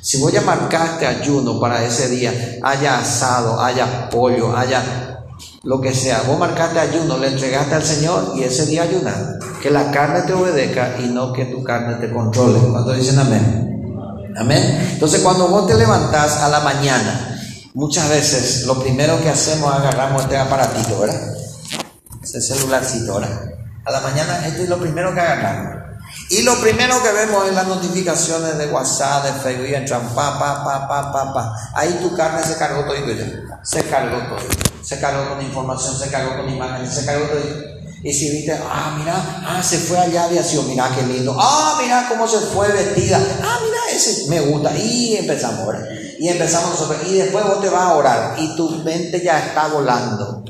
[0.02, 5.17] Si voy a marcar este ayuno para ese día, haya asado, haya pollo, haya
[5.64, 9.40] lo que sea, vos marcaste ayuno, le entregaste al Señor y ese día ayunar.
[9.62, 12.60] Que la carne te obedezca y no que tu carne te controle.
[12.60, 14.34] Cuando dicen amén?
[14.38, 14.90] Amén.
[14.94, 17.40] Entonces cuando vos te levantás a la mañana,
[17.74, 21.34] muchas veces lo primero que hacemos es agarramos este aparatito, ¿verdad?
[22.22, 23.42] Este celularcito, ¿verdad?
[23.86, 25.87] A la mañana este es lo primero que agarramos.
[26.30, 30.64] Y lo primero que vemos es las notificaciones de WhatsApp, de Facebook, entran pa, pa,
[30.64, 31.56] pa, pa, pa, pa.
[31.74, 32.96] Ahí tu carne se cargó todo.
[33.64, 34.48] Se cargó todo.
[34.84, 37.40] Se cargó con información, se cargó con imágenes, se cargó todo.
[38.04, 41.36] Y si viste, ah, mira, ah, se fue allá aviación, mira qué lindo.
[41.40, 43.18] Ah, mira cómo se fue vestida.
[43.42, 44.78] Ah, mira, ese me gusta.
[44.78, 45.88] Y empezamos, ¿verdad?
[46.20, 47.08] Y empezamos nosotros.
[47.08, 50.44] Y después vos te vas a orar y tu mente ya está volando.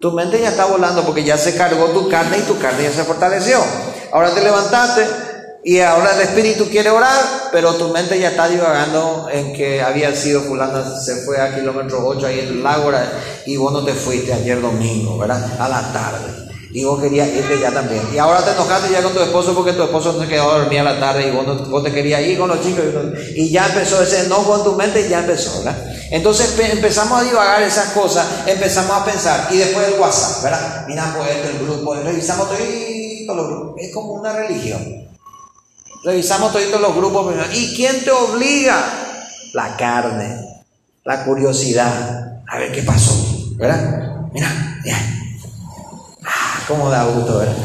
[0.00, 2.92] Tu mente ya está volando porque ya se cargó tu carne y tu carne ya
[2.92, 3.58] se fortaleció.
[4.12, 5.06] Ahora te levantaste
[5.64, 10.14] y ahora el espíritu quiere orar, pero tu mente ya está divagando en que había
[10.14, 12.90] sido fulana, se fue a kilómetro 8 ahí en el lago
[13.46, 15.42] y vos no te fuiste ayer domingo, ¿verdad?
[15.58, 16.50] A la tarde.
[16.74, 18.02] Y vos querías irte ya también.
[18.12, 20.80] Y ahora te enojaste ya con tu esposo porque tu esposo se quedó a dormir
[20.80, 22.84] a la tarde y vos, no, vos te querías ir con los chicos.
[23.34, 25.76] Y, ya empezó ese enojo en tu mente y ya empezó, ¿verdad?
[26.10, 29.48] Entonces empezamos a divagar esas cosas, empezamos a pensar.
[29.50, 30.84] Y después el WhatsApp, ¿verdad?
[30.88, 32.58] Mira, pues el grupo, revisamos todo
[33.78, 34.80] es como una religión.
[36.04, 37.34] Revisamos todos los grupos.
[37.54, 38.82] ¿Y quién te obliga?
[39.52, 40.64] La carne,
[41.04, 42.42] la curiosidad.
[42.48, 43.14] A ver qué pasó,
[43.56, 44.28] ¿verdad?
[44.32, 44.98] Mira, mira.
[46.24, 47.56] Ah, cómo da gusto, ¿verdad?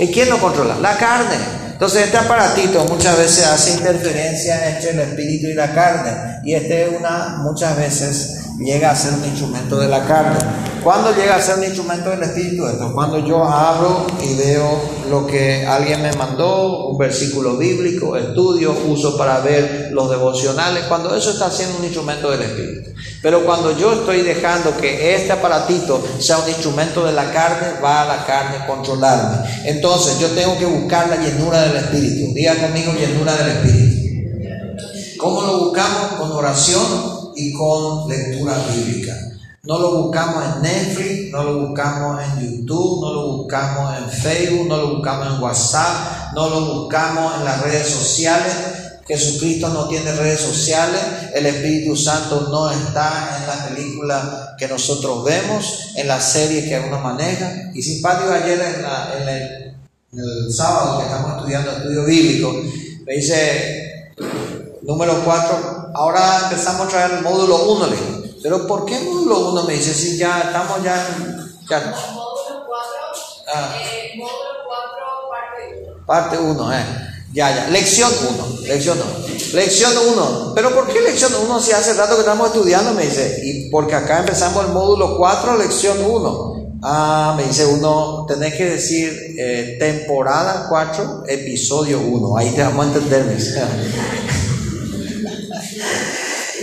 [0.00, 0.76] ¿Y quién lo controla?
[0.78, 1.36] La carne.
[1.72, 6.88] Entonces este aparatito muchas veces hace interferencia entre el espíritu y la carne y este
[6.88, 10.38] una muchas veces llega a ser un instrumento de la carne.
[10.82, 12.92] ¿Cuándo llega a ser un instrumento del espíritu esto?
[12.92, 14.80] Cuando yo abro y veo
[15.10, 21.14] lo que alguien me mandó, un versículo bíblico, estudio, uso para ver los devocionales, cuando
[21.14, 22.90] eso está siendo un instrumento del espíritu.
[23.22, 28.02] Pero cuando yo estoy dejando que este aparatito sea un instrumento de la carne, va
[28.02, 29.48] a la carne controlarme.
[29.64, 32.32] Entonces yo tengo que buscar la llenura del espíritu.
[32.34, 33.98] Diga conmigo llenura del espíritu.
[35.18, 36.12] ¿Cómo lo buscamos?
[36.18, 39.14] Con oración y con lectura bíblica.
[39.62, 44.66] No lo buscamos en Netflix, no lo buscamos en YouTube, no lo buscamos en Facebook,
[44.66, 48.54] no lo buscamos en WhatsApp, no lo buscamos en las redes sociales.
[49.06, 51.00] Jesucristo no tiene redes sociales,
[51.34, 56.78] el Espíritu Santo no está en la película que nosotros vemos, en la serie que
[56.78, 57.70] uno maneja.
[57.74, 59.76] Y simpático ayer en, el,
[60.12, 62.52] el, sábado que estamos estudiando estudio bíblico,
[63.06, 64.12] me dice
[64.82, 67.96] número 4, ahora empezamos a traer el módulo 1, le
[68.42, 71.36] pero ¿por qué módulo 1 me dice si ya estamos ya en...
[71.68, 73.74] Ya, módulo 4, Ah.
[73.82, 74.36] eh, módulo
[74.66, 76.06] 4, parte 1.
[76.06, 76.84] Parte 1, eh.
[77.32, 77.68] Ya, ya.
[77.68, 78.60] Lección 1.
[78.66, 79.26] Lección 1.
[79.54, 80.52] Lección 1.
[80.54, 82.92] Pero ¿por qué lección 1 si hace rato que estamos estudiando?
[82.94, 83.40] Me dice.
[83.44, 86.58] Y porque acá empezamos el módulo 4, lección 1.
[86.82, 92.36] Ah, me dice uno, tenés que decir eh, temporada 4, episodio 1.
[92.36, 93.36] Ahí te vamos a entender.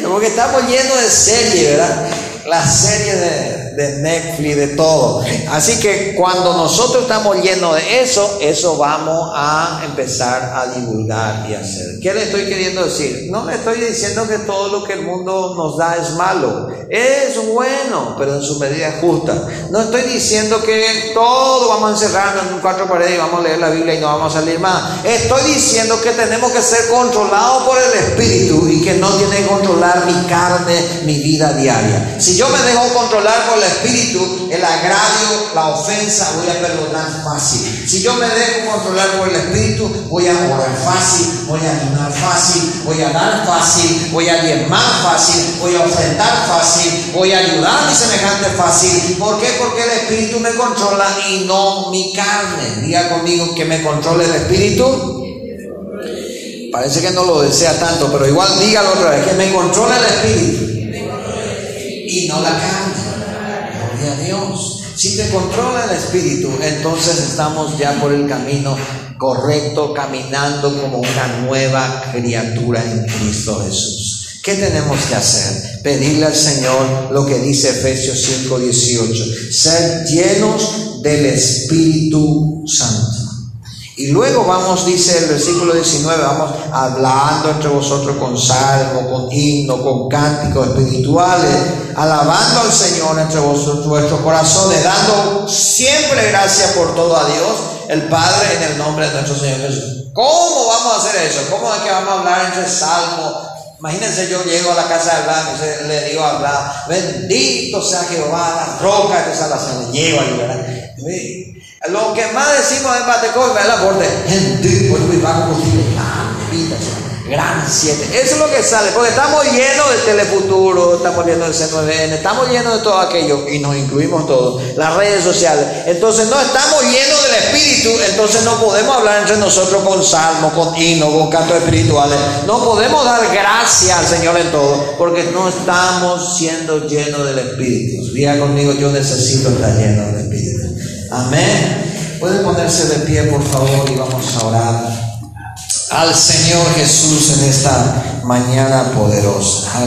[0.10, 2.10] Porque estamos llenos de series, ¿verdad?
[2.45, 5.23] Las series de, de, Netflix, de todo.
[5.51, 11.53] Así que cuando nosotros estamos llenos de eso, eso vamos a empezar a divulgar y
[11.53, 11.99] hacer.
[12.01, 13.28] ¿Qué le estoy queriendo decir?
[13.30, 16.67] No le estoy diciendo que todo lo que el mundo nos da es malo.
[16.89, 19.47] Es bueno, pero en su medida justa.
[19.71, 23.59] No estoy diciendo que todo vamos a encerrarnos en cuatro paredes y vamos a leer
[23.59, 25.03] la Biblia y no vamos a salir más.
[25.03, 29.47] Estoy diciendo que tenemos que ser controlados por el Espíritu y que no tiene que
[29.47, 32.15] controlar mi carne, mi vida diaria.
[32.19, 37.24] Si yo me dejo controlar por el Espíritu, el agravio, la ofensa, voy a perdonar
[37.24, 37.88] fácil.
[37.88, 42.11] Si yo me dejo controlar por el Espíritu, voy a orar fácil, voy a ayunar
[42.11, 47.39] fácil, voy a dar fácil, voy a diezmar fácil, voy a ofrendar fácil, voy a
[47.39, 49.18] ayudar a mi semejante fácil.
[49.18, 49.47] ¿Por qué?
[49.59, 52.82] Porque el Espíritu me controla y no mi carne.
[52.82, 55.24] Diga conmigo que me controle el Espíritu.
[56.72, 60.05] Parece que no lo desea tanto, pero igual dígalo otra vez, que me controla el
[60.05, 60.66] Espíritu
[62.07, 63.05] y no la carne.
[64.08, 64.84] A Dios.
[64.95, 68.78] Si te controla el espíritu, entonces estamos ya por el camino
[69.18, 74.41] correcto, caminando como una nueva criatura en Cristo Jesús.
[74.43, 75.82] ¿Qué tenemos que hacer?
[75.82, 83.24] Pedirle al Señor lo que dice Efesios 5:18, ser llenos del Espíritu Santo.
[83.98, 89.82] Y luego vamos, dice el versículo 19, vamos hablando entre vosotros con salmo, con himno,
[89.82, 91.56] con cánticos espirituales,
[91.96, 98.10] alabando al Señor entre vosotros, vuestros corazones, dando siempre gracias por todo a Dios, el
[98.10, 100.12] Padre, en el nombre de nuestro Señor Jesús.
[100.14, 101.41] ¿Cómo vamos a hacer eso?
[101.50, 103.34] ¿Cómo es que vamos a hablar entre salmos?
[103.80, 108.04] Imagínense, yo llego a la casa de Abraham y le digo a Abraham, bendito sea
[108.04, 109.91] Jehová, la roca de salvación.
[109.93, 110.66] Llego ahí, ¿verdad?
[111.90, 113.84] Lo que más decimos en Batecoy, ¿verdad?
[113.84, 115.56] Porque gente, pues mi banco
[116.52, 116.78] vida,
[117.30, 118.06] gran siete.
[118.22, 122.50] Eso es lo que sale, porque estamos llenos de Telefuturo, estamos llenos de C9N, estamos
[122.50, 125.66] llenos de todo aquello y nos incluimos todos, las redes sociales.
[125.86, 130.76] Entonces no estamos llenos del Espíritu, entonces no podemos hablar entre nosotros con salmos, con
[130.80, 132.18] himnos, con cantos espirituales.
[132.46, 138.14] No podemos dar gracias al Señor en todo, porque no estamos siendo llenos del Espíritu.
[138.14, 140.74] Diga conmigo, yo necesito estar lleno del Espíritu.
[141.16, 142.18] Amén.
[142.20, 145.05] Puede ponerse de pie, por favor, y vamos a orar
[145.91, 149.80] al Señor Jesús en esta mañana poderosa.